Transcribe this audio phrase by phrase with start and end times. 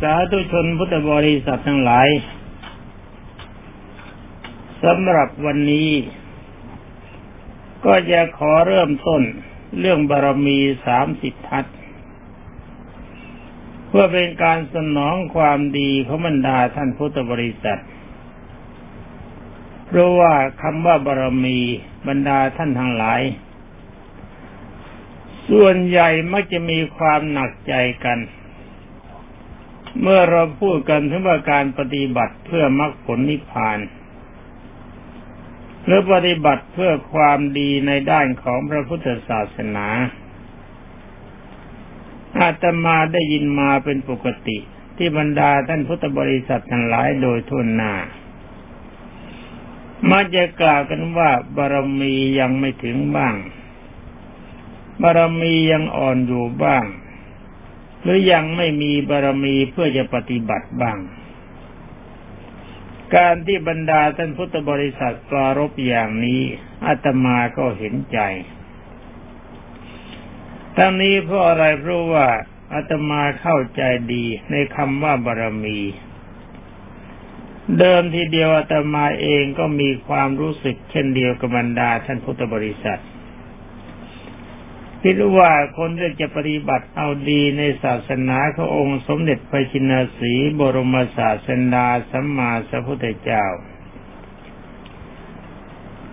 [0.00, 2.08] สาธุชนพุทธบริษัททั้งหลาย
[4.84, 5.90] สำหรับวันนี้
[7.84, 9.22] ก็จะขอเริ่มต้น
[9.78, 11.64] เรื่องบารมีสามสิบทัศ
[13.88, 17.80] เพื่อเป็นการสนองความดีของบรรดาท่านพุทธบริษัท
[19.86, 21.58] เพราะว่าคำว่าบารมี
[22.08, 23.22] บรรดาท่านทั้งหลาย
[25.50, 27.74] ส่วนใหญ่มักจะมีความหนักใจ
[28.04, 28.18] กัน
[30.02, 33.78] เมื่อเราพูดกันถึงว่าการปฏิบัติเพื่อมรรคผลนิพพาน
[35.84, 39.86] หรือปฏิบัติเพื่อความดีในด้านของพระพุทธศาสนา
[42.40, 44.58] อาตมาได้ยินมาเป็นปกติ
[44.96, 47.94] ที่บรรดาท่านพุทธบริษัททั้งหลายโดยทุนนา
[50.10, 53.34] มาจะกล่าวกันว่าบารมียังไม่ถึงบ้าง
[55.02, 56.84] บารมียังอ่อนอยู่บ้าง
[58.02, 60.98] หรือยังไม่มีบารมีเพื่อจะปฏิบัติบ้าง
[63.14, 66.40] การที่บรรดาท่านพุทธบริษัทปรารบอย่างนี้
[66.86, 68.18] อาตมาก็เห็นใจ
[70.76, 72.26] ทั้งนี้เพราะอะไรเพราะว่า
[72.74, 75.80] อาตมาเข้าใจดีในคำว่าบารมี
[77.78, 83.00] เดิมทีเดียวอาตมาเองก็มีความรู้สึกเช่นเดียวกับบรรดาท่านพุทธบริษัท
[85.02, 93.46] คิดว่าคนที่จะปฏิบัติเอาดีในศาสนาขององค์สมเด็จพระชินสีบรมศาสดาสัมมาสัพพุทธเจ้า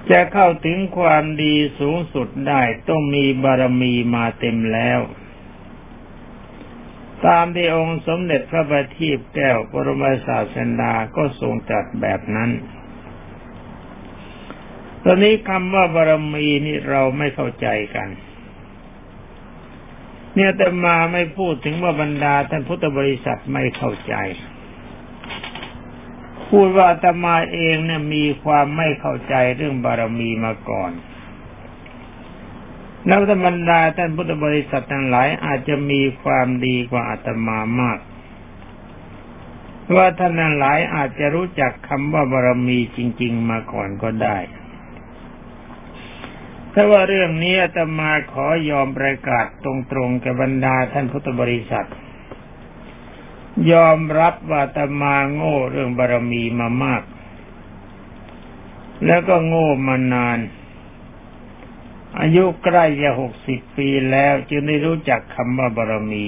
[0.09, 4.99] จะเข้าถึงความดีสูงสุดได้ต้องมีบารมีมาเต็มแล้ว
[7.25, 12.51] ตามที่องค์สมเด็จพระบัณฑิตแก้วบรมศาสดาก็ทรงตรัสแบบนั้น
[15.03, 18.09] ตอนนี้คำว่าบารมีนี่เราไม่เข้าใจกัน
[20.39, 24.13] เนี่ยแต่มาไม่พูดถึงว่าบรรดาท่านพุทธบริษัทไม่เข้าใจ
[26.49, 30.91] พูดว่าตมาเองเนี่ยมีความไม่เข้าใจเรื่องบารมีมาก่อน
[33.09, 37.99] นักธรรมดาท่านพุทธบริษัททั้งหลายอาจจะมีความดีกว่าอาตมามาก
[39.95, 44.37] ว่าท่านทั้งหลายอาจจะรู้จักคำว่าบารมีจริง ๆ มาก่อนก็ได้
[46.81, 49.65] ถ้าว่าเรื่องนี้อาตมาขอยอมประกาศต
[49.97, 51.89] รงๆกับบรรดาท่านพุทธบริษัท
[53.71, 57.03] ยอมรับว่าอาตมาโง่เรื่องบารมีมามาก
[59.05, 60.39] แล้วก็โง่มานาน
[62.19, 66.25] อายุใกล้จะหกสิบปีแล้วจึงได้รู้จักคำว่าบารมี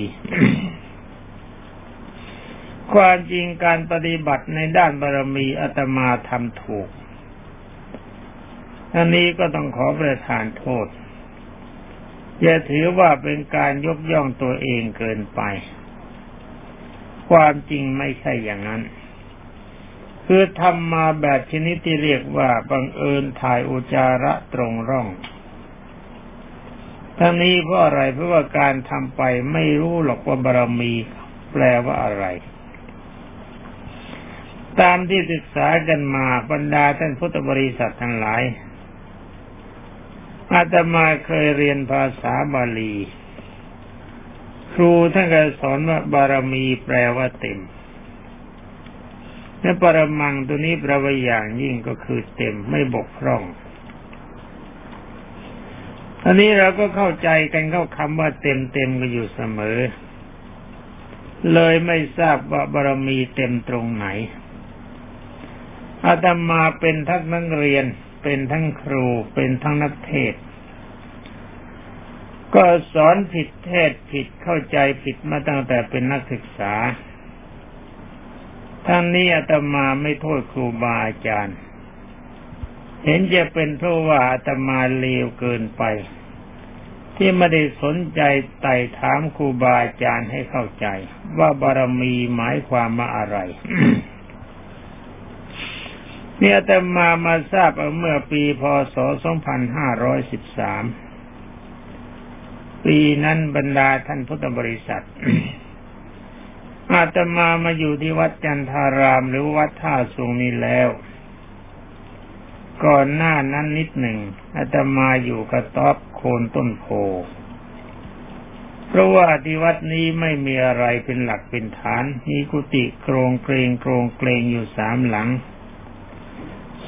[2.93, 6.89] ความจริงการปฏิบัติในด้านบารมีอาตมาทำถูก
[8.95, 10.87] อันนี้ก็ต้องขอประทานโทษ
[12.41, 15.41] อย่าถือว่าเป็นการยกย่องตัวเองเกินไป
[17.29, 18.81] ความจริงไม่ใช่อย่างนั้น
[20.27, 25.07] คือทำมาแบบชนิดที่เรียกว่าบังเอิญถ่ายอุจาระตรงร่อง
[27.19, 29.21] ทั้งนี้เพราะอะไรเพราะว่าการทำไป
[29.53, 30.93] ไม่รู้หรอกว่าบารมี
[31.51, 32.25] แปลว่าอะไร
[34.81, 38.41] ตามที่ศึกษากันมาบรรดาท่านพุทธบริษัททั้งหลาย
[40.53, 42.95] อาตมาเคยเรียนภาษาบาลี
[44.73, 47.59] ครูท่านก็สอนว่าบารมีแปลว่าเต็ม
[49.61, 53.43] และปรมังตัวนี้แปลว่าอย่างยิ่งก็คือเต็มไม่บกพร่อง
[56.25, 59.77] อันนี้เราก็เข้าใจกันเข้าคำว่าเต็มเต็มกันอยู่เสมอ
[61.53, 64.07] เลยไม่ทราบว่าบารมีเต็มตรงไหน
[66.05, 67.85] อาตมาเป็นทั้งนักเรียน
[68.21, 70.33] เป็นทั้งครูเป็นทั้งนักเทศ
[72.55, 76.73] ก็สอนผิดเทศผิดเข้าใจผิดมาตั้งแต่เป็นนักศึกษา
[78.87, 81.57] ทั้งนี้อาตมาไม่โทษครูบาอาจารย์
[83.05, 85.83] เห็นจะเป็นเพราะว่าอาตมาเลวเกินไป
[87.17, 88.21] ที่ไม่ได้สนใจ
[88.61, 90.87] ไต่ถามครูบาอาจารย์ให้เข้าใจ
[91.39, 93.37] ว่าบารมีหมายความว่าอะไร
[96.41, 98.95] เนี่ยแต่มามาทราบเมื่อปีพศ
[101.11, 105.05] 2513 ปีนั้นบรรดาท่านพุทธบริษัท
[106.93, 110.89] อาตมามาอยู่ที่วัดจันทารามหรือวัดท่าสูงนี้แล้ว
[112.85, 114.17] ก่อนหน้านั้นนิดหนึ่ง
[114.57, 116.85] อาตมาอยู่กระต๊อบโคนต้นโพ
[118.87, 125.29] เพราะว่าที่วัดนี้ไม่มีอะไรเป็นหลักเป็นฐาน มีกุฏิโครงเกรงโครงเกรงอยู่สามหลัง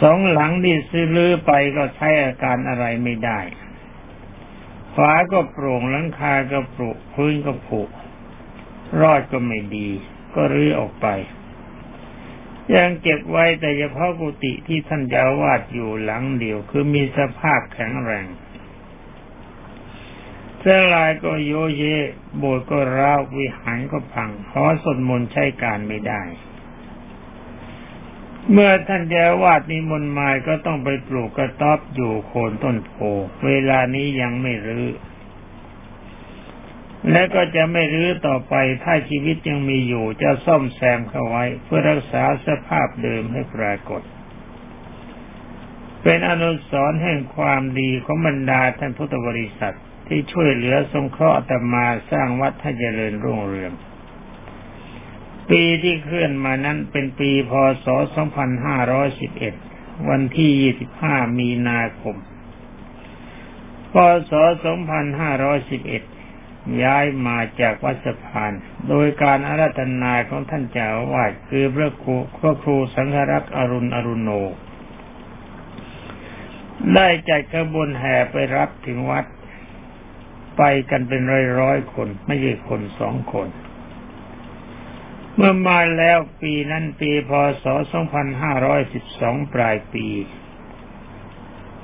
[0.04, 3.40] สองหลังที่ซื้อลือไปก็ใช้อาการอะไรไม่ได้
[4.96, 7.82] ฝาก็โปร่งหลังคาก็ปรุพื้นก็ผุ
[9.02, 9.90] รอดก็ไม่ดี
[10.36, 11.08] ก็รื้อออกไป
[12.76, 18.28] ยังเก็บไว้แต่เฉพาะกุฏิที่ท่านเจ้าวาดอยู่หลังเดียว คือมีสภาพแข็งแรง
[20.60, 21.84] เสื้อลายก็โยเย
[22.38, 26.22] โบสถ์ก็ร้าววิหารก็พังหอสวดมนใช้การไม่ได้
[28.52, 32.94] เมื่อท่านเจ้าวาดนิมนต์มาก็ต้องไปปลูกกระต๊อบอยู่โคนต้นโพ
[33.46, 34.88] เวลานี้ยังไม่รื้อ
[37.12, 38.54] และก็จะไม่รื้อต่อไป
[38.84, 44.02] ถ้าชีวิตยังมีอยู่จะซ่อมแซมเข้าไว้ เพื่อรักษาสภาพเดิมให้ปรากฏ
[46.04, 49.76] เป็นอนุสรณ์แห่งความดีของบรรดาท่านพุทธบริษัท
[50.08, 53.72] ที่ช่วยเหลือสงเคราะห์ตมาสร้างวัดให้เจริญรุ่งเรือง
[55.50, 57.52] ปีที่เคลื่อนมานั้นเป็นปีพ
[57.86, 57.88] ศ
[59.18, 62.16] 2511 วันที่ 25 มีนาคม
[63.94, 63.96] พ
[64.30, 64.32] ศ
[65.18, 68.52] 2511 ย้ายมาจากวัดสะพาน
[68.90, 74.30] โดยการอาราธนาของท่านเจ้าวาดคือพระครูพระครูสังฆรักษ์อรุณอรุณโน
[76.96, 79.26] ได้จัดกระบวนแห่ไปรับถึงวัด
[80.58, 83.48] ไปกันเป็นร้อยร้อยคน ไม่ใช่คนสองคน
[85.36, 87.32] เมื่อมาแล้วปีนั้นปีพ
[87.64, 87.66] ศ
[88.60, 90.08] 2512 ปลายปี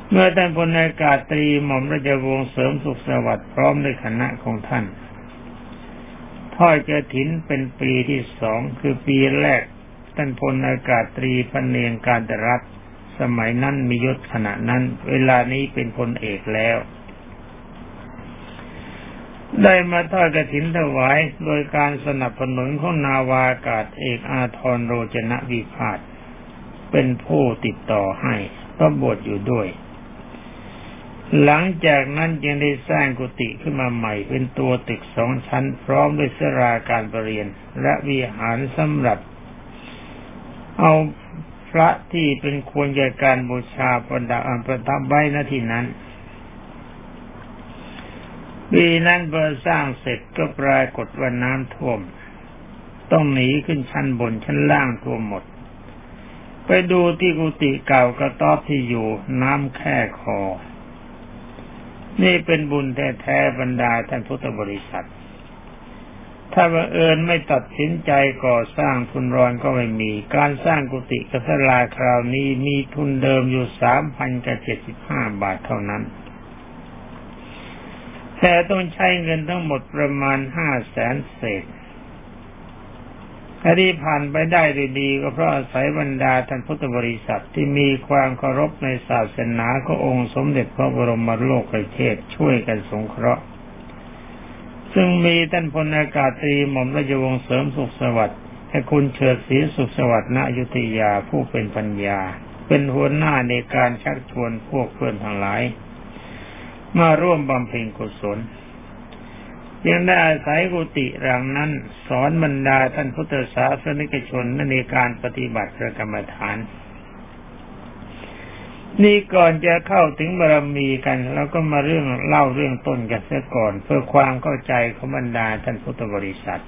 [0.09, 4.85] เมื่อท่านพลอากาศตรีหม่อมราชวงศ์เสริมสุขสวัสดิ์พร้อมด้วยคณะของท่าน
[6.55, 9.63] ทอดกระถินเป็นปีที่สองคือปีแรก
[10.15, 12.61] ท่านพลอากาศตรีพันเนียงการรัฐ
[13.19, 16.77] สมัยนั้นมียศขณะนั้น เวลานี้เป็นพลเอกแล้ว
[19.63, 25.99] ได้มาทอดกระถินถวายโดยการสนับสนุนของนาวากาศเอกอาทรโรจนะวิพาท
[26.91, 28.35] เป็นผู้ติดต่อให้
[28.79, 29.67] ก็บวชอยู่ด้วย
[31.43, 37.47] หลังจากนั้นยังได้สร้างกุฏิขึ้นมาใหม่ เป็นตัวตึกสองชั้น พร้อมด้วยสราการประเรียน
[37.81, 39.19] และวิหารสำหรับ
[40.79, 40.93] เอา
[41.71, 45.85] พระที่เป็นควรแก่การบูชาประดับประทับไว้ณที่นั้น
[48.71, 51.99] ปีนั้นเบอร์สร้างเสร็จก็ปรากฏว่าน้ำท่วม
[53.11, 55.43] ต้องหนีขึ้นชั้นบนชั้นล่างท่วมหมด
[56.65, 59.07] ไปดูที่กุฏิเก่ากระต๊อบที่อยู่
[59.41, 60.39] น้ำแค่คอ
[62.23, 65.07] นี่เป็นบุญแท้ๆบรรดาท่านพุทธบริษัท
[66.53, 68.11] ถ้าบังเอิญไม่ตัดสินใจ
[68.45, 76.03] ก่อสร้างทุนรอนก็ไม่มี การสร้างกุฏิกัสลาคราวนี้มีทุนเดิมอยู่สามพันกับเจ็ดสิบห้าบาทเท่านั้น
[78.39, 81.63] แต่ต้องใช้เงินทั้งหมดประมาณห้าแสนเศษ
[83.79, 91.63] ที่ผ่านไปได้ด้วยดีก็เพราะอาศัยบรรดาท่านพุทธบริษัทที่มีความเคารพในศาสนาขององค์สมเด็จพระบรมโลก
[91.93, 93.43] เทศช่วยกันสงเคราะห์
[94.93, 98.39] ซึ่งมีท่านพลอากาศตรีหม่อมราชวงศ์เสริมสุขสวัสดิ์
[98.69, 102.19] ให้คุณเฉิดศรีสุขสวัสดิ์ณอยุธยาผู้เป็นปัญญา
[102.67, 105.61] เป็นหัวหน้าในการชักชวนพวกเพื่อนทั้งหลาย
[106.97, 108.39] มาร่วมบำเพ็ญกุศล
[109.89, 111.71] ยังได้อาศัยกุฏิรังนั้น
[112.07, 116.57] สอนบรรดาท่านพุทธศาสนิกชนในการปฏิบัติพระกรรมฐาน
[119.03, 126.61] นี่ก่อนจะเข้าถึงบารมีกันแล้วก็มาเรื่องเล่าเรื่องต้นกันเสียก่อน เพื่อความเข้าใจของบรรดาท่านพุทธบริษัท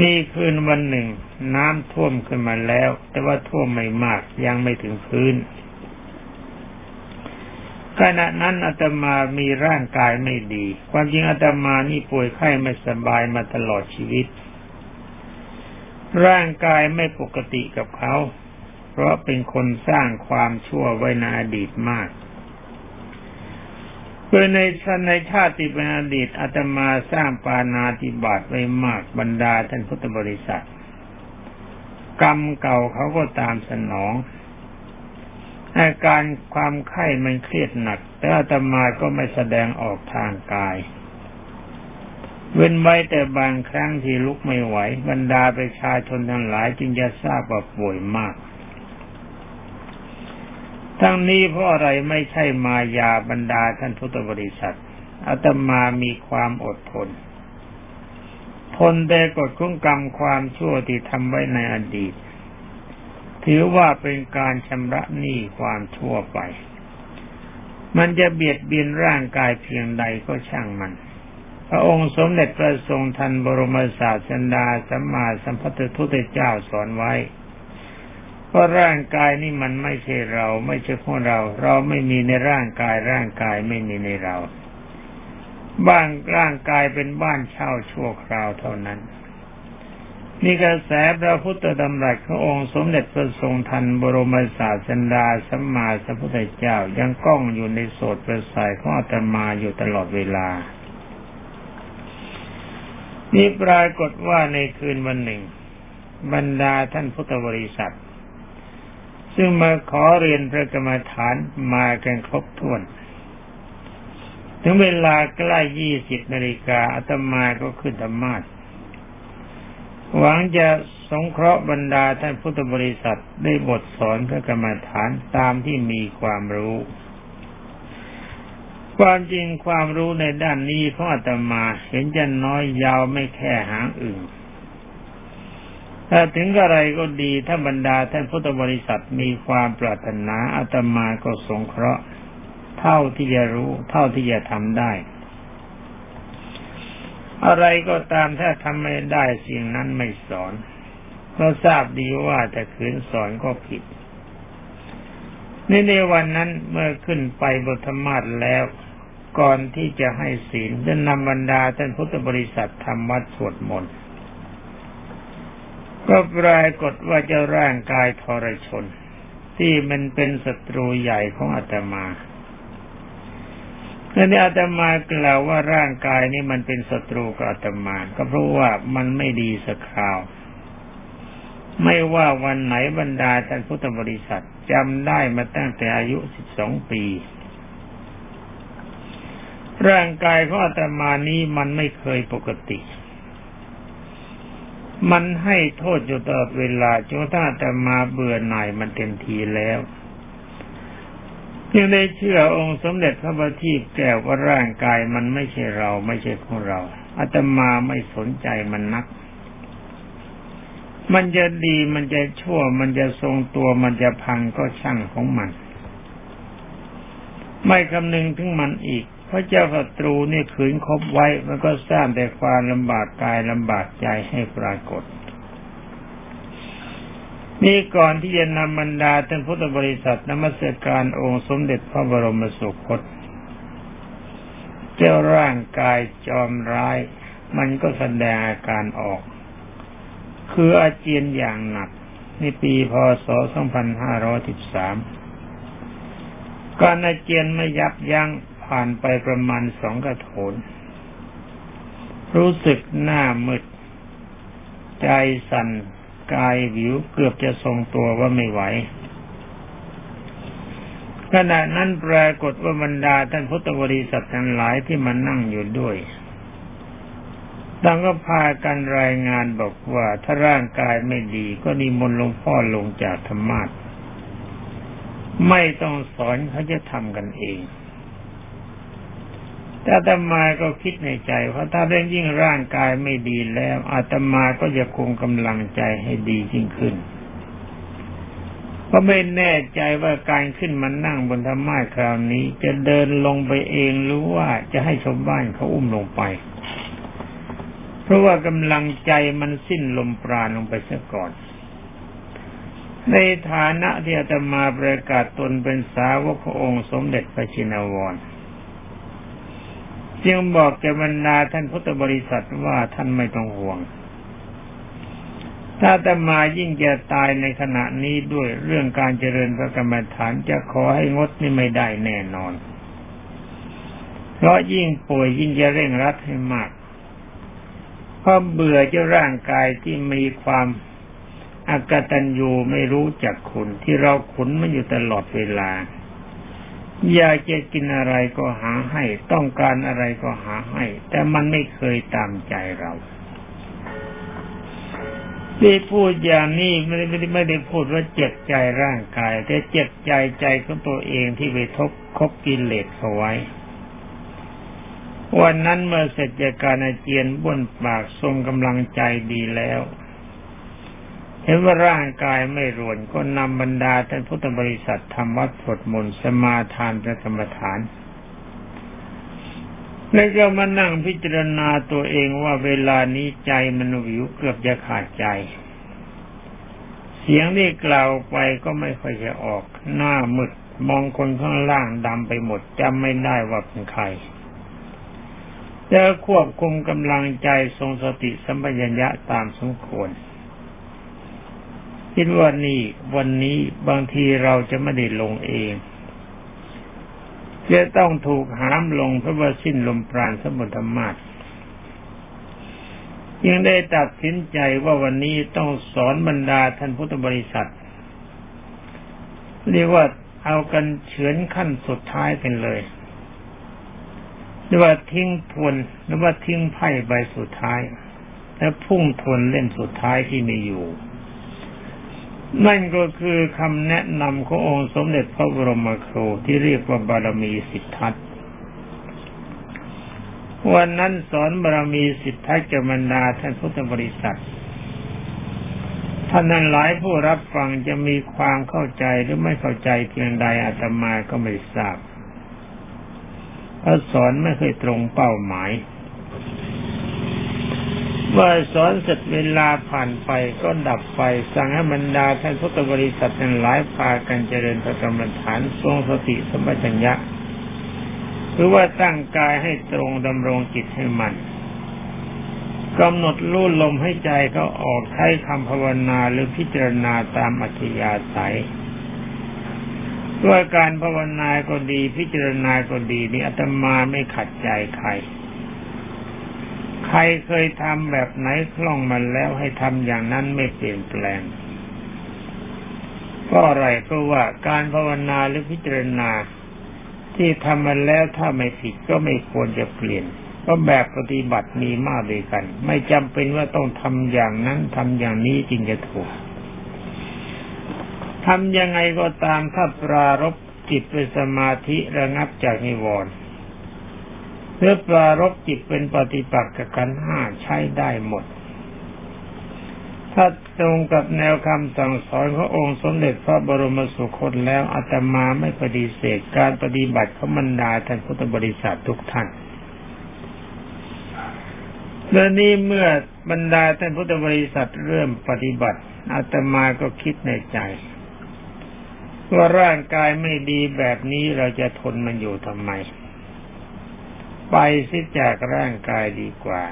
[0.00, 1.06] มีคืนวันหนึ่ง
[1.54, 5.34] น้ำท่วมขึ้นมาแล้ว แต่ว่าท่วมไม่มากยังไม่ถึงพื้น
[8.00, 14.26] ขณะนั้นอาตมามีร่างกายไม่ดี ความจริงอาตมานี่ป่วยไข้ไม่สบายมาตลอดชีวิต
[16.26, 18.14] ร่างกายไม่ปกติกับเขา
[18.92, 22.08] เพราะเป็นคนสร้างความชั่วไว้ในอดีตมาก
[24.26, 24.58] เพื่อใน
[25.06, 30.64] ในชาติเป็นอดีตอาตมาสร้างปานาติบาตไว้มากบรรดาท่านพุทธบริษัท
[32.22, 34.12] กรรมเก่าเขาก็ตามสนอง
[35.78, 36.22] อาการ
[36.54, 40.76] ความไข้มันเครียดหนัก แต่อาตมาก็ไม่แสดงออกทางกาย
[42.54, 44.76] เว้นไว้แต่บางครั้งที่ลุกไม่ไหว
[45.08, 48.34] บรรดาประชาชนทั้งหลายจึงจะทราบว่าป่วยมาก
[51.00, 54.76] ทั้งนี้เพราะอะไรไม่ใช่มายาบรรดาท่านพุทธบริษัท
[55.28, 57.08] อาตมามีความอดทน
[58.76, 62.12] ทนได้กดคุ้งกรรมความชั่วที่ทำไว้ในอดีต
[63.50, 66.38] ถือว่าเป็นการชำระหนี้ความชั่วไป
[67.98, 70.92] มันจะเบียดเบียนร่างกายเพียงใดก็ช่างมัน
[71.68, 77.14] พระองค์สมเด็จพระทรงทันบรมศาสดาสัมมาสัมพุทธทุตเจ้าสอนไว้
[78.48, 84.36] เพราะร่างกายนี่มันไม่ใช่เรา ไม่ใช่พวกเรา เราไม่มีในร่างกายร่างกายไม่มีในเรา
[85.86, 88.98] บ้านร่างกายเป็นบ้านเช่าชั่วคราวเท่านั้น
[90.44, 90.90] นี่กระแส
[91.20, 100.48] พระพุทธดำรัสขององค์สมเด็จพระทรงทันบรมศาสดาสัมมาสัมพุทธเจ้ายังก้องอยู่ในโสดประสายของอาตมาอยู่ตลอดเวลา
[103.34, 105.42] นี่ปรากฏว่าในคืนวันหนึ่ง
[106.32, 107.94] บรรดาท่านพุทธบริษัท
[109.36, 111.34] ซึ่งมาขอเรียนพระกรรมฐาน
[111.74, 112.80] มากันครบถ้วน
[114.62, 118.42] ถึงเวลาใกล้ยี่สิบนาฬิกาอาตมาก็ขึ้นธรรมาส
[120.16, 120.68] หวังจะ
[121.10, 126.76] สงเคราะห์บรรดาท่านพุทธบริษัทได้บทสอนพระกรรมฐานตามที่มีความรู้
[128.98, 134.22] ความจริงความรู้ในด้านนี้ของอาตมาเห็นจะน้อยยาวไม่แค่หางอื่น
[136.10, 142.02] ถ้าถึงอะไรก็ดีถ้าบรรดาท่านพุทธบริษัทมีความปรารถนาอาตมาก็สงเคราะห์
[142.80, 144.92] เท่าที่จะรู้ เท่าที่จะทำได้
[147.46, 150.52] อะไรก็ตามถ้าทำไม่ได้สิ่งนั้นไม่สอน
[151.32, 153.82] เพราทราบดีว่าแต่ขืนสอนก็ผิด
[155.68, 158.64] ในในวันนั้นเมื่อขึ้นไปบทธรรมาศแล้ว
[159.40, 163.92] ก่อนที่จะให้ศีลจะนำบรรดาท่านพุทธบริษัททำวัดสวดมนต์
[166.08, 168.84] ก็ปรากฏว่าเจ้าร่างกายทรชน
[169.58, 172.04] ที่มันเป็นศัตรูใหญ่ของอาตมา
[174.14, 180.18] แล่อาตมากล่าวว่าร่างกายนี้มันเป็นศัตรูกับอาตมา ก็เพราะว่ามันไม่ดีสักคราว
[181.84, 187.04] ไม่ว่าวันไหนบรรดาท่านพุทธบริษัทจำได้มาตั้งแต่อายุสิบสองปี
[189.88, 192.78] ร่างกายของอาตมานี้มันไม่เคยปกติ
[195.10, 199.78] มันให้โทษอยู่ตลอดเวลาจนถ้าอาตมาเบื่อหน่ายมันเต็มทีแล้ว
[201.78, 206.80] ยังได้เชื่อองค์สมเด็จพระบัณฑิตแก้วว่าร่างกายมันไม่ใช่เราไม่ใช่ของเรา
[207.18, 209.04] อาตมาไม่สนใจมันนัก
[211.14, 215.50] มันจะดีมันจะชั่ว มันจะทรงตัวมันจะพังก็ช่างของมัน
[217.66, 225.02] ไม่คำนึงถึงมันอีก เพราะเจ้าศัตรูนี่ขืนคบไว้ มันก็สร้างแต่ความลำบากกายลำบากใจให้ปรากฏ
[227.64, 233.00] นี่ก่อนที่จะนำบรรดาท่านพุทธบริษัทนมัสการองค์สมเด็จพระบรมสุคต
[234.96, 236.98] เจ้าร่างกายจอมร้าย
[237.56, 239.20] มันก็แสดงอาการออก
[240.52, 241.90] คืออาเจียนอย่างหนัก
[242.40, 243.26] ในปีพศ
[245.44, 248.28] 2513 การอาเจียนไม่ยับยั้ง
[248.64, 250.54] ผ่านไปประมาณสองกระโถน
[252.36, 253.62] รู้สึกหน้ามืด
[255.02, 255.08] ใจ
[255.50, 255.68] สั่น
[256.34, 258.60] กายวิวเกือบจะทรงตัวว่าไม่ไหว
[261.34, 265.96] ขณะนั้นปรากฏว่าบรรดาท่านพุทธบริษัททั้งหลายที่มานั่งอยู่ด้วย
[267.84, 273.68] ต่างก็พากันรายงานบอกว่าถ้าร่างกายไม่ดีก็นิมนต์หลวงพ่อลงจากธรรมาท
[275.48, 277.58] ไม่ต้องสอนเขาจะทำกันเอง
[279.88, 286.94] แต่อาตมาก็คิดในใจเพราะถ้าเรื่องยิ่งร่างกายไม่ดีแล้วอาตมาก็จะคงกำลังใจให้ดียิ่งขึ้น
[288.86, 296.22] เพราะไม่แน่ใจว่าการขึ้นมานั่งบนธรรมาคราวนี้ จะเดินลงไปเองหรือว่าจะให้ชาวบ้านเขาอุ้มลงไป
[298.04, 301.30] เพราะว่ากำลังใจมันสิ้นลมปราณลงไปซะก่อน
[303.12, 303.16] ใน
[303.50, 308.14] ฐานะที่อาตมาประกาศตนเป็นสาวกขององค์สมเด็จพระชินวร
[310.26, 313.78] จึงบอกแกบรรดาท่านพุทธบริษัทว่าท่านไม่ต้องห่วง
[315.80, 322.52] ถ้าตมายิ่งจะตายในขณะนี้ด้วยเรื่องการเจริญพระกรรมฐานจะขอให้งดนี่ไม่ได้แน่นอน
[324.36, 326.70] เพราะยิ่งป่วยยิ่งจะเร่งรัดให้มาก
[328.20, 330.66] เพราะเบื่อเจ้าร่างกายที่มีความ
[331.70, 335.70] อากตันยูไม่รู้จักคุณที่เราขุนมันอยู่ตลอดเวลา
[337.14, 342.92] อยากจะกินอะไรก็หาให้ ต้องการอะไรก็หาให้ แต่มันไม่เคยตามใจเรา
[345.58, 353.32] ที่พูดอย่างนี้ไม่ได้ไม่ได้ไม่ได้พูดว่าเจ็บใจร่างกาย แต่เจ็บใจใจของตัวเองที่ไปทบคบกินเลสเขาไว้
[355.40, 359.00] วันนั้นเมื่อเสร็จจากการอาเจียนบ้วนปากทรงกำลังใจ
[359.32, 359.80] ดีแล้ว
[361.48, 367.78] เห็นว่าร่างกายไม่รวนก็นำบรรดาท่านพุทธบริษัททำวัดสวดมนต์สมาทานพระกรรมฐาน
[370.12, 375.26] แล้วก็มานั่งพิจารณาตัวเองว่าเวลานี้ใจมันวิวเกือบจะขาดใจ
[377.18, 379.64] เสียงที่กล่าวไปก็ไม่ค่อยจะออก
[379.94, 380.52] หน้ามึด
[380.88, 384.04] มองคนข้างล่างดำไปหมดจำไม่ได้ว่าเป็นใคร
[385.92, 390.10] จะควบคุมกำลังใจทรงสติสัมปชัญญะตามสมควร
[392.20, 392.80] คิดว่านี่
[393.16, 393.58] วันนี้
[393.88, 395.72] บางทีเราจะไม่ได้ลงเอง
[397.72, 401.14] จะต้องถูกหามลงเพราะว่าสิ้นลมปราณสมุทรมาต
[403.46, 407.70] ยังได้ตัดสินใจว่าวันนี้ต้องสอนบรรดาท่านพุทธบริษัท
[409.72, 410.04] เรียกว่า
[410.44, 412.80] เอากันเฉือนขั้นสุดท้ายกันเลย
[414.66, 415.74] หรือว่าทิ้งทวน
[416.06, 417.80] หรือว่าทิ้งไพ่ใบสุดท้าย
[418.58, 420.86] และพุ่งทวนเล่มสุดท้ายที่มีอยู่
[422.66, 428.14] นั่นก็คือคำแนะนำขององค์สมเด็จพระบรมครูที่เรียกว่าบารมีสิทธัต
[430.74, 434.38] วันนั้นสอนบารมีสิทธัตกับบรรดาท่านพุทธบริษัท
[436.30, 441.96] ท่านนั้นหลายผู้รับฟังจะมีความเข้าใจหรือไม่เข้าใจเพียงใดอาตมาก็ไม่ทราบ
[443.80, 445.70] เพราะสอนไม่เคยตรงเป้าหมาย
[448.38, 450.30] มื่อสอนเสร็จเวลาผ่านไป
[450.62, 451.22] ก็ดับไป
[451.54, 457.14] สั่งให้บรรดาท่านพุทธบริษัทนั้นหลายพากันเจริญพระกรรมฐานทรงสติสมัชัญญะ
[458.52, 461.32] หรือว่าตั้งกายให้ตรงดำรงจิตให้มัน
[463.00, 468.56] กำหนดลู่ลมให้ใจเขาออกใช้คำภาวนาหรือพิจารณาตามอัธยาศัย
[470.44, 475.08] ด้วยการภาวนาก็ดีพิจารณาก็ดีนี่อาตมาไม่ขัดใจใคร
[477.08, 481.40] ใครเคยทำแบบไหนคล่องมันแล้วให้ทำอย่างนั้นไม่เปลี่ยนแปลง
[483.50, 486.30] ก็อะไรเพราะว่าการภาวนาหรือพิจารณา
[487.36, 490.24] ที่ทำมันแล้วถ้าไม่ผิดก็ไม่ควรจะเปลี่ยน
[490.66, 496.28] ก็แบบปฏิบัติมีมากด้วยกัน ไม่จำเป็นว่าต้องทำอย่างนั้นทำอย่างนี้จริงจะถูก
[498.46, 500.54] ทำยังไงก็ตามถ้าปรารบ
[500.90, 503.32] จิตเป็นสมาธิระงับจากนิวรณ์
[504.78, 508.44] เพื่อปรารบจิตเป็นปฏิปักษ์กับขันห้าใช้ได้หมด
[510.34, 510.46] ถ้า
[510.78, 519.48] ตรงกับแนวคำสั่งสอนขององค์สมเด็จพระบรมสุคตแล้วอาตมาไม่ปฏิเสธการปฏิบัติของบรรดาท่านพุทธบริษัททุกท่าน
[522.30, 523.06] เรื่องนี้เมื่อ
[523.50, 526.00] บรรดาท่านพุทธบริษัทเริ่มปฏิบัติ
[526.34, 527.78] อาตมาก็คิดในใจ
[529.54, 532.90] ว่าร่างกายไม่ดีแบบนี้เราจะทนมันอยู่ทำไม
[534.70, 534.76] ไป
[535.10, 536.84] สิจากร่างกายดีกว่า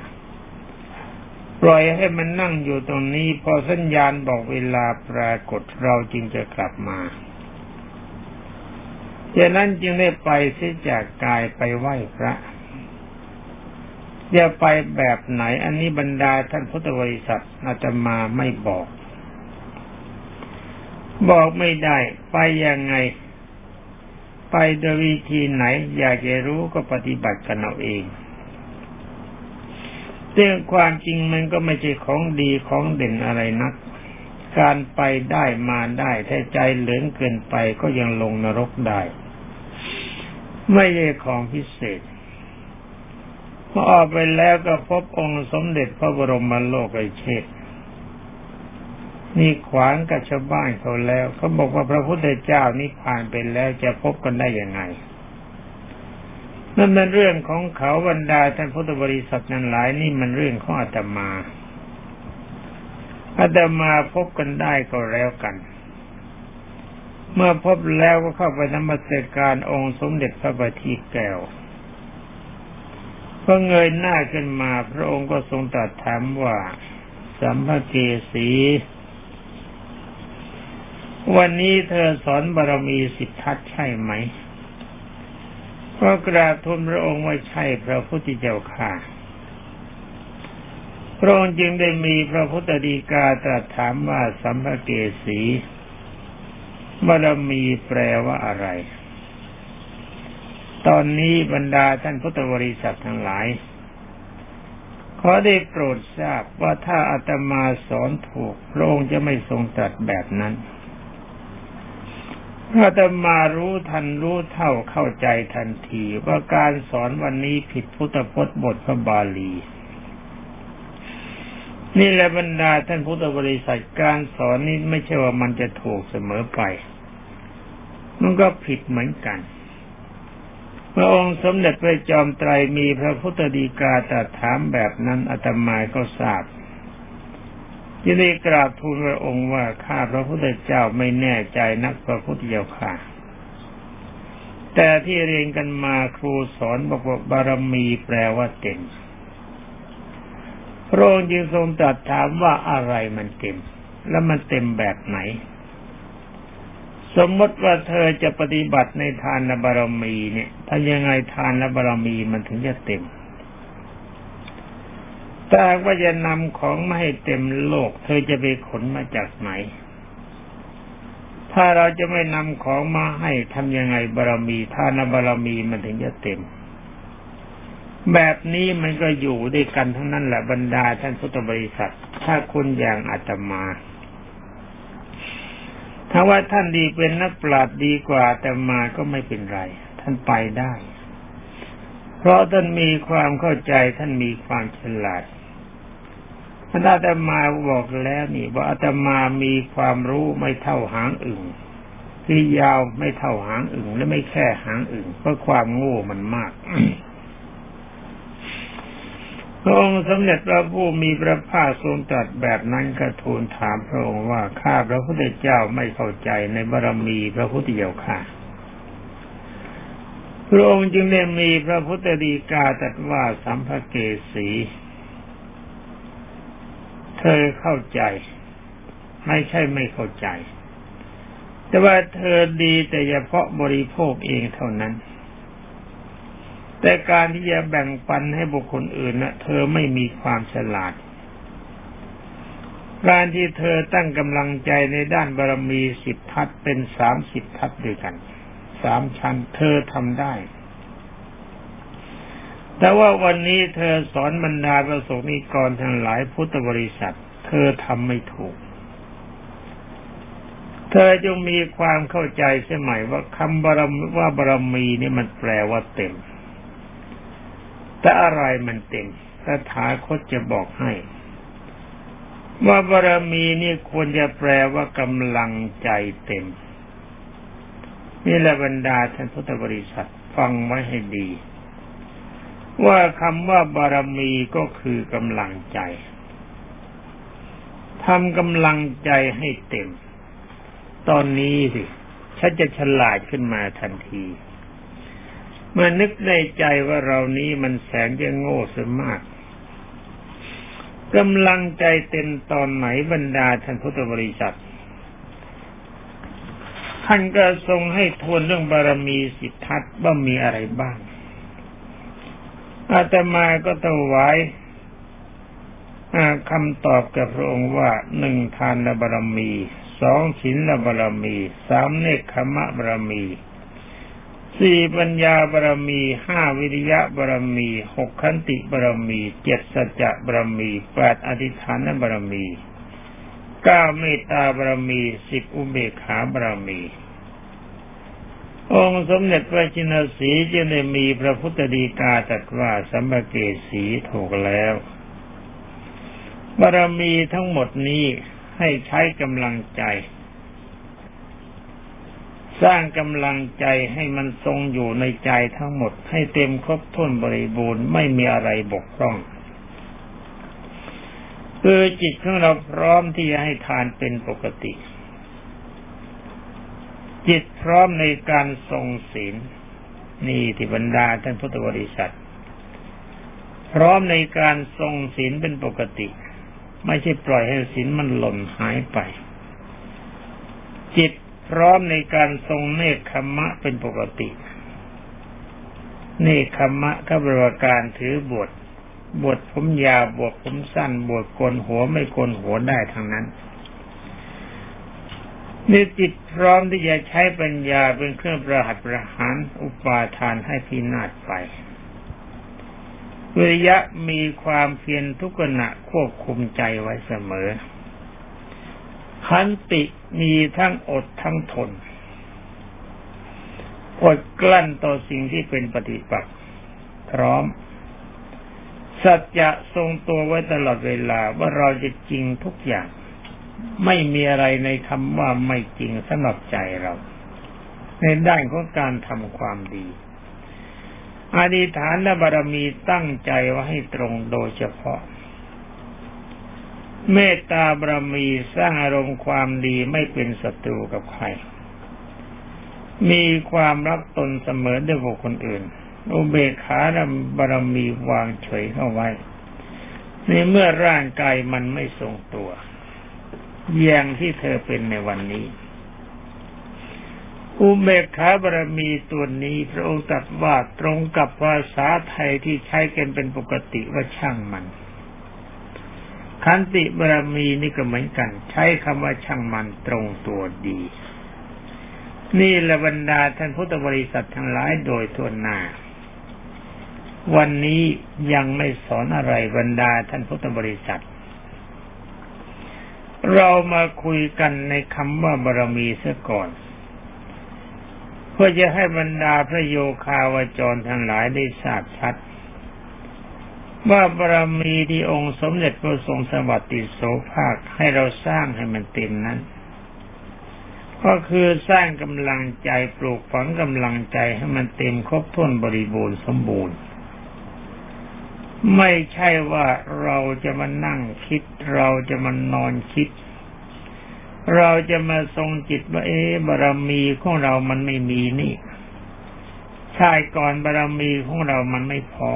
[1.62, 7.00] ปล่อยให้มันนั่งอยู่ตรงนี้พอสัญญาณบอกเวลาปรากฏเราจึงจะกลับมา
[9.36, 12.32] จากนั้นจึงได้ไปสิจากกายไปไหว้พระ
[14.36, 14.64] จะไป
[14.96, 18.86] แบบไหน อันนี้บรรดาท่านพุทธบริษัทอาตมาไม่บอก
[21.30, 21.98] บอกไม่ได้
[22.32, 22.36] ไป
[22.66, 22.94] ยังไง
[24.50, 25.64] ไปโดยวิธีไหน
[25.98, 28.02] อยากจะรู้ก็ปฏิบัติกันเอาเอง
[30.35, 33.74] เรื่องความจริงมันก็ไม่ใช่ของดีของเด่นอะไรนัก
[34.59, 39.00] การไปได้มาได้ถ้าใจเหลืองเกินไปก็ยังลงนรกได้
[40.74, 42.00] ไม่ใช่ของพิเศษ
[43.70, 47.44] พอออกไปแล้วก็พบองค์สมเด็จพระบรมโลกไอเชษ
[49.38, 54.81] นี่ขวางกับชาวบ้านเขาแล้วเขาบอกว่าพระพุทธเจ้านี่ผ่านไปแล้วจะพบกันได้ยังไง
[56.77, 61.31] นั่นเป็นเรื่องของเขาบรรดาท่านพุทธบริษัทนั้นหลายนี่มันเรื่องของอาตมา
[63.38, 65.57] อาตมาพบกันได้ก็แล้วกัน
[67.35, 71.38] เมื่อพบแล้วก็เข้าไปนมัสการองค์สมเด็จพระบัณฑิตแก้ว
[73.42, 76.57] พอเงยหน้าขึ้นมา พระองค์ก็ทรงตรัสถามว่า
[77.40, 77.94] สัมภเก
[78.33, 78.49] สี
[81.34, 84.12] วันนี้เธอสอนบารมีสิทธัตใช่ไหม
[86.00, 88.92] ก็กราบทูลพระองค์ว่าใช่พระพุทธเจ้าค่ะ
[91.20, 94.90] พระองค์จึงได้มีพระพุทธดีกาตรัสถามว่าสัมภเก
[95.24, 95.40] สี
[97.06, 98.66] บารมีแปลว่าอะไร
[100.86, 103.46] ตอนนี้บรรดาท่านพุทธบริษัททั้งหลาย
[105.20, 110.54] ขอได้โปรดทราบว่าถ้าอาตมาสอนถูกพระองค์จะไม่ทรงตรัสแบบนั้น
[112.74, 119.52] อาตมารู้ทันรู้เท่าเข้าใจทันทีว่าการสอนวันนี้ผิดพุทธพจน์บทพระบาลี
[121.98, 126.61] นี่แหละบรรดาท่านพุทธบริษัทการสอนนี้ไม่ใช่ว่ามันจะถูกเสมอไป
[128.20, 129.38] มันก็ผิดเหมือนกัน
[130.94, 136.42] พระองค์สมเด็จพระจอมไตรมีพระพุทธดีกาตรัสถามแบบนั้นอาตมาก็ทราบ
[138.08, 142.92] ยินดีกราบทูลพระองค์ว่าข้าพระพุทธเจ้าไม่แน่ใจนักพระพุทธเจ้าค่ะ
[144.74, 148.80] แต่ที่เรียนกันมาครูสอนบอกว่าบารมีแปลว่าเต็ม
[150.90, 153.56] พระองค์จึงทรงตรัสถามว่าอะไรมันเต็ม
[154.10, 155.18] แล้วมันเต็มแบบไหน
[157.16, 163.02] สมมติว่าเธอจะปฏิบัติในทานบารมีเนี่ยถ้ายังไงทานบารมีมันถึงจะเต็ม
[165.50, 169.50] แต่ว่าจะนำของมาให้เต็มโลก เธอจะไปขนมาจากไหน
[171.52, 176.40] ถ้าเราจะไม่นำของมาให้ทำยังไงบารมีทานบารมีมันถึงจะเต็ม
[178.12, 181.92] แบบนี้มันก็อยู่ด้วยกันทั้งนั้นแหละบรรดาท่านพุทธบริษัท
[182.24, 183.64] ถ้าคุณอย่างอาตมา
[186.11, 189.61] ถ้าว่าท่านดีเป็นนักปราชญ์ดีกว่าแต่มาก็ไม่เป็นไร
[190.00, 190.72] ท่านไปได้
[192.18, 195.22] เพราะท่านมีความเข้าใจท่านมีความฉลาด
[196.76, 201.42] ท่านอาตมาบอกแล้วนี่ว่าอาตมามีความรู้ไม่เท่าหางอึ่ง
[202.26, 206.52] ที่ยาวไม่เท่าหางอึ่งและไม่แค่หางอึ่งเพราะความโง่มันมาก
[209.62, 218.18] พระองค์สมเด็จพระผู้มีพระภาคทรงตรัสแบบนั้นกระทูลถามพระองค์ว่าข้าพระพุทธเจ้าไม่เข้าใจในบารมีพระพุทธเจ้าค่ะ
[220.50, 223.96] พระองค์จึงได้มีพระพุทธดีกาตรัสว่าสัมภเก
[224.32, 224.48] สี
[227.26, 228.00] ธอเข้าใจ
[229.26, 230.26] ไม่ใช่ไม่เข้าใจ
[231.68, 234.92] แต่ว่าเธอดีแต่เฉพาะบริโภคเองเท่านั้น
[236.80, 240.92] แต่การที่จะแบ่งปันให้บุคคลอื่นนะเธอไม่มีความฉลาด
[243.08, 248.14] การที่เธอตั้งกำลังใจในด้านบารมีสิบทัศเป็นสามสิบทัศด้วยกัน
[248.82, 250.34] สามชั้นเธอทำได้
[252.78, 258.56] แต่ว่าวันนี้เธอสอนบรรดาประสงค์นิกรทั้งหลายพุทธบริษัท เธอทำไม่ถูก
[260.90, 266.12] เธอจงมีความเข้าใจเสียใหม่ว่าคำบารมว่าบารมีนี่มันแปลว่าเต็ม
[268.00, 269.06] แต่อะไรมันเต็ม
[269.42, 270.92] พระถาคตจะบอกให้
[272.66, 275.88] ว่าบารมีนี่ควรจะแปลว่ากำลังใจ
[276.26, 276.44] เต็ม
[278.26, 281.28] นี่แหละบรรดาท่านพุทธบริษัทฟังไว้ให้ดี
[282.84, 285.78] ว่าคำว่าบารมีก็คือกำลังใจ
[288.04, 289.88] ทำกำลังใจให้เต็ม
[291.08, 291.84] ตอนนี้สิ
[292.38, 294.24] ฉันจะฉลาดขึ้นมาทันที
[295.72, 299.20] เมื่อนึกในใจว่าเรานี้มันแสนจะโง่สมาก
[301.16, 304.56] กำลังใจเต็มตอนไหนบรรดาท่านพุทธบริษัท
[307.04, 310.96] ท่านก็ทรงให้ทวนเรื่องบารมีสิทธัตว่ามีอะไรบ้าง
[312.92, 314.31] อาตมาก็ต้องไว้
[316.51, 319.51] คำตอบกับพระองค์ว่าหนึ่งทานบารมี
[320.01, 321.37] สองศีลบารมี
[321.68, 323.25] สามเนคขมะบารมี
[324.59, 332.44] สี่ปัญญาบารมีห้าวิริยะบารมีหกขันติบารมีเจ็ดสัจจะบารมีแปดอธิษฐานบารมี
[333.64, 336.81] เก้าเมตตาบารมีสิบอุเบกขาบารมี
[338.74, 343.35] องค์สมเด็จพระจินสีจึงได้มีพระพุทธดีกาตรัสว่าสัมภเก
[343.68, 344.74] สีถูกแล้ว
[346.61, 348.05] บารมีทั้งหมดนี้
[348.59, 349.83] ให้ใช้กำลังใจ
[352.62, 359.16] สร้างกำลังใจให้มันทรงอยู่ในใจทั้งหมด ให้เต็มครบถ้วนบริบูรณ์ไม่มีอะไรบกพร่อง
[361.62, 364.72] คือจิตของเราพร้อมที่จะให้ทานเป็นปกติ
[367.28, 369.34] จิตพร้อมในการทรงศีล
[370.28, 372.12] นี่ที่บรรดาท่านพุทธบริษัท
[373.72, 376.08] พร้อมในการทรงศีลเป็นปกติ
[376.86, 378.98] ไม่ใช่ปล่อยให้ศีลมันหล่นหายไป
[380.96, 381.12] จิต
[381.48, 384.28] พร้อมในการทรงเนคขมะเป็นปกติ
[386.22, 388.50] เนคขมะก็บริการถือบวช
[389.22, 393.26] บวชผมยาวบวชผมสั้นบวชโกนหัวไม่โกนหัวได้ทั้งนั้น
[395.72, 401.33] นี่จิตพร้อมที่จะใช้ปัญญาเป็นเครื่องประหัตประหารอุปาทานให้พินาศไป
[403.37, 403.76] วิริยะ
[404.09, 407.48] มีความเพียรทุกขณะควบคุมใจไว้เสมอ
[409.29, 409.83] ขันติ
[410.20, 411.70] มีทั้งอดทั้งทน
[414.02, 416.35] อดกลั้นต่อสิ่งที่เป็นปฏิปักษ์
[417.11, 417.44] พร้อม
[419.02, 422.87] สัจจะทรงตัวไว้ตลอดเวลาว่าเราจะจริงทุกอย่าง
[423.84, 426.92] ไม่มีอะไรในคำว่าไม่จริงสำหรับใจเรา
[428.00, 429.86] ในด้านของการทำความดี
[431.36, 435.00] อธิษฐานและบารมีตั้งใจว่าให้ตรงโดยเฉพาะ
[437.12, 441.24] เมตตาบารมีสร้างอารมณ์ความดีไม่เป็นศัตรูกับใคร
[443.10, 445.62] มีความรักตนเสมอด้วยบุคคลอื่น
[446.12, 446.80] อุเบกขา
[447.38, 449.08] บารมีวางเฉยเข้าไว้
[450.26, 452.50] ในเมื่อร่างกายมันไม่ทรงตัว
[453.83, 455.46] อย่างที่เธอเป็นในวันนี้
[457.61, 464.64] อุเบกขาบารมีตัวนี้พระองค์ตรัสว่าตรงกับภาษาไทยที่ใช้กันเป็นปกติว่าช่างมัน
[466.44, 470.81] ขันติบารมีนี่ก็เหมือนกัน ใช้คำว่าช่างมันตรงตัวดี
[472.38, 475.59] นี่ละบรรดาท่านพุทธบริษัททั้งหลายโดยทั่วหน้า
[477.37, 477.83] วันนี้
[478.33, 481.02] ยังไม่สอนอะไรบรรดาท่านพุทธบริษัท
[483.34, 486.48] เรามาคุยกันในคำว่าบารมีเสียก่อน
[488.32, 492.14] เพื่อจะให้บรรดาพระโยคาวาจรทั้งหลายได้ทราบชัด
[493.90, 497.00] ว่าบารมีที่องค์สมเด็จพระทรงสวัสดิโส
[497.32, 499.38] ภาคให้เราสร้างให้มันเต็มนั้น
[501.04, 506.76] ก็คือสร้างกำลังใจปลูกฝังกำลังใจให้มันเต็มครบถ้วนบริบูรณ์สมบูรณ์
[508.74, 509.66] ไม่ใช่ว่า
[510.02, 511.42] เราจะมานั่งคิด
[511.74, 513.09] เราจะมานอนคิด
[514.57, 518.55] เราจะมาทรงจิตว่าเอ๊บารมีของเรามันไม่มีนี่
[519.98, 522.33] ชายก่อนบารมีของเรามันไม่พอ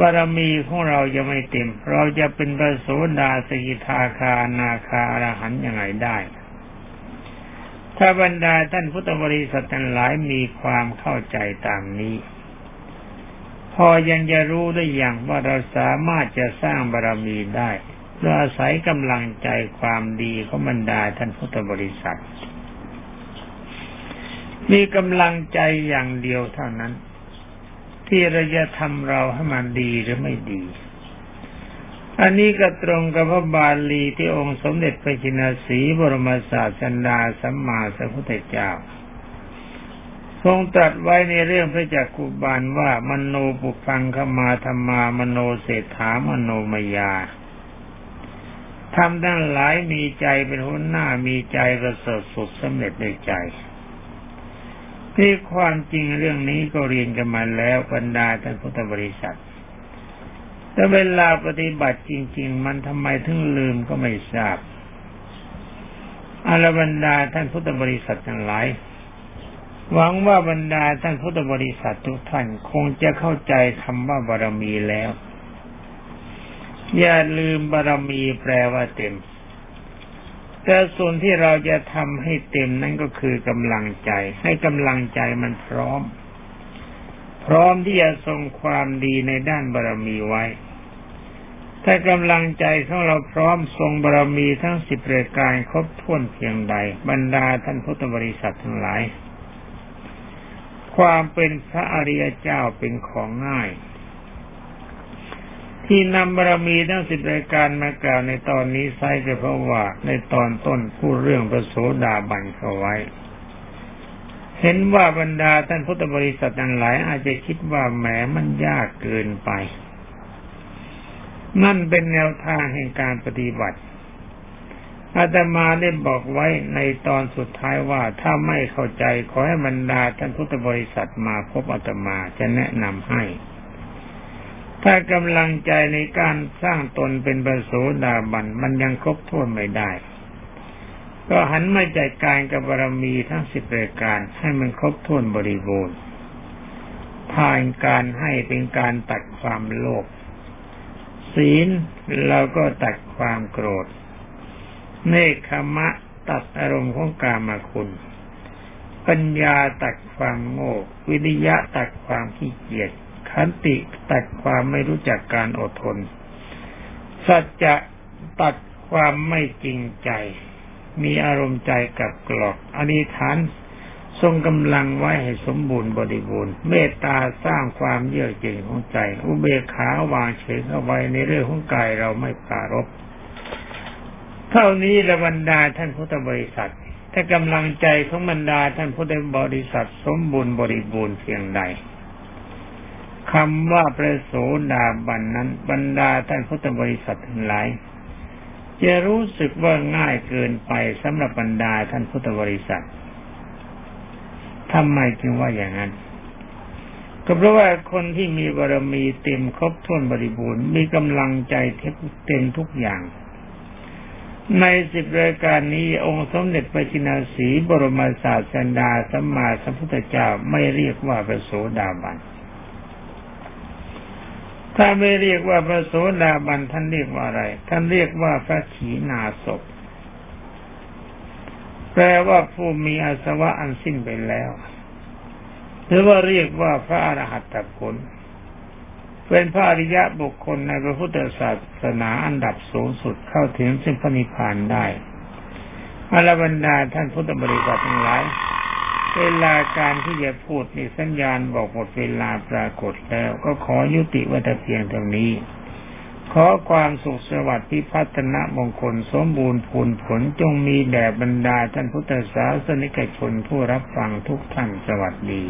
[0.00, 2.88] บารมีของเราจะไม่เต็ม เราจะเป็นพระโส
[3.20, 6.16] ดาสกิทาคานาคาอรหันยังไงได้
[7.98, 12.16] ถ้าบรรดาท่านพุทธบริษัททั้งหลายมีความเข้าใจตามนี้
[13.76, 17.70] พอยังจะรู้ได้อย่างว่าเราสามารถจะสร้างบารมีได้
[18.22, 22.20] ด้วยอาศัยกำลังใจความดีของบรรดาท่านพุทธบริษัท
[24.72, 26.92] มีกำลังใจอย่างเดียวเท่านั้น
[28.08, 30.62] ที่เราจะทำเราให้มันดีหรือไม่ดี
[32.20, 38.70] อันนี้ก็ตรงกับพระบาลีที่องค์สมเด็จพระจินสีบรมศาสดาสัมมาสัมพุทธเจ้า
[40.46, 47.12] ทรงตรัสไว้ในเรื่องพระจักกุบาลว่ามโนปุพังขมาธรรมามโนเศรษฐามโนมยา
[48.96, 53.32] ทำทั้งหลายมีใจเป็นหัวหน้ามีใจประเสริฐสุดสำเร็จในใจ
[55.16, 59.38] ที่ความจริงเรื่องนี้ก็เรียนกันมาแล้วบรรดาท่านพุทธบริษัท
[60.72, 64.58] แต่เวลาปฏิบัติจริง ๆ มันทำไมถึงลืมก็ไม่ทราบ
[66.48, 68.66] อารบรรดาท่านพุทธบริษัททั้งหลาย
[69.92, 75.10] หวังว่าบรรดาท่านพุทธบริษัททุกท่านคงจะเข้าใจคำว่าบารมีแล้ว
[76.98, 79.14] อย่าลืมบารมีแปลว่าเต็ม
[80.64, 84.10] แต่ส่วนที่เราจะทำให้เต็มนั่นก็คือกำลังใจ
[84.42, 86.02] ให้กำลังใจมันพร้อม
[87.46, 90.44] พร้อมที่จะทรงความดีในด้านบารมีไว้
[91.84, 96.74] ถ้ากำลังใจของเราพร้อมทรงบารมีทั้งสิบรายการครบถ้วนเพียงใด
[97.08, 99.02] บรรดาท่านพุทธบริษัททั้งหลาย
[100.96, 103.68] ความเป็นพระอริยเจ้าเป็นของง่าย
[105.86, 112.94] ที่นำบารมีทั้งสิบรายการมากล่าวในตอนนี้ใช้ก็เพราะว่าในตอนต้นพูดเรื่องพระโสดาบันเขาไว้
[114.60, 119.50] เห็นว่าบรรดาท่านพุทธบริษัททั้งหลายอาจจะคิดว่าแหมมันยากเกินไป
[121.62, 123.78] นั่นเป็นแนวทางแห่งการปฏิบัติ
[125.18, 133.22] อาตมาได้บอกไว้ในตอนสุดท้ายว่าถ้าไม่เข้าใจขอให้บรรดาท่านพุทธบริษัทมาพบอาตมาจะแนะนำให้
[134.82, 137.72] ถ้ากำลังใจในการสร้างตนเป็นประโส
[138.04, 139.90] ดาบันมันยังครบถ้วนไม่ได้
[141.28, 145.96] ก็หันมาจัดการกับบารมีทั้งสิบรายการให้มันครบถ้วนบริบูรณ์
[147.34, 150.04] ทานการให้เป็นการตัดความโลภ
[151.34, 151.68] ศีล
[152.28, 153.86] เราก็ตัดความโกรธ
[155.08, 155.88] เนคขมะ
[156.30, 157.88] ตัดอารมณ์ของกามาคุณ
[159.06, 160.74] ปัญญาตัดความโง่
[161.08, 162.90] วิริยะตัดความขี้เกียจ
[163.30, 163.76] ขันติ
[164.12, 165.96] ตัดความไม่รู้จักการอดทน
[167.26, 167.74] สัจจะ
[168.40, 168.54] ตัด
[168.90, 170.10] ความไม่จริงใจ
[171.02, 173.36] มีอารมณ์ใจกับกรอกอนิฐาน
[174.20, 182.86] ทรงกำลังไว้ให้สมบูรณ์บริบูรณ์ เมตตาสร้างความเยือกเย็นของใจ อุเบกขาวางเฉยเอาไว้ในเรื่องของกายเราไม่ปรารบ
[184.50, 186.72] เท่านี้ละบรรดาท่านพุทธบริษัท
[187.12, 191.60] ถ้ากำลังใจของบรรดาท่านพุทธบริษัท สมบูรณ์บริบูรณ์เพียงใด
[193.32, 194.32] คำว่าพระโส
[194.72, 197.66] ดาบันนั้น บรรดาท่านพุทธบริษัททั้งหลาย
[198.82, 202.84] จะรู้สึกว่าง่ายเกินไปสำหรับบรรดาท่านพุทธบริษัท
[204.72, 205.90] ทำไมจึงว่าอย่างนั้น
[207.26, 211.54] ก็เพราะว่าคนที่มีบารมีเต็มครบถ้วนบริบูรณ์มีกำลังใจ
[212.26, 213.00] เต็มทุกอย่าง
[214.60, 222.16] ในสิบรายการนี้องค์สมเด็จพระจินาสีบรมศาสดาสัมมาสัมพุทธเจ้าไม่เรียกว่าพระโสดาบัน
[224.76, 229.60] ถ้าไม่เรียกว่าพระโสดาบันท่านเรียกว่าอะไร ท่านเรียกว่าพระขีณาสพ
[231.92, 234.50] แปลว่าผู้มีอาสวะอันสิ้นไปแล้ว
[235.86, 237.94] หรือว่าเรียกว่าพระอรหัตตผล
[239.28, 241.50] เป็นพระอริยะบุคคลในพระพุทธศา
[241.82, 244.84] สนาอันดับสูงสุดเข้าถึงสิ้นพระนิพพานได้
[246.12, 248.22] อารบรรดาท่านพุทธบริษัททั้งหลาย
[249.18, 255.32] เวลาการที่จะพูดมีสัญญาณบอกหมดเวลาปรากฏแล้ว ก็ขอยุติวัตเพียงเท่านี้
[256.32, 265.42] ขอความสุขสวัสดิ์พิพัฒนมงคลสมบูรณ์ผลผลจงมีแด่บรรดาท่านพุทธศาสนิกชนผู้รับฟังทุกท่านสวัสดี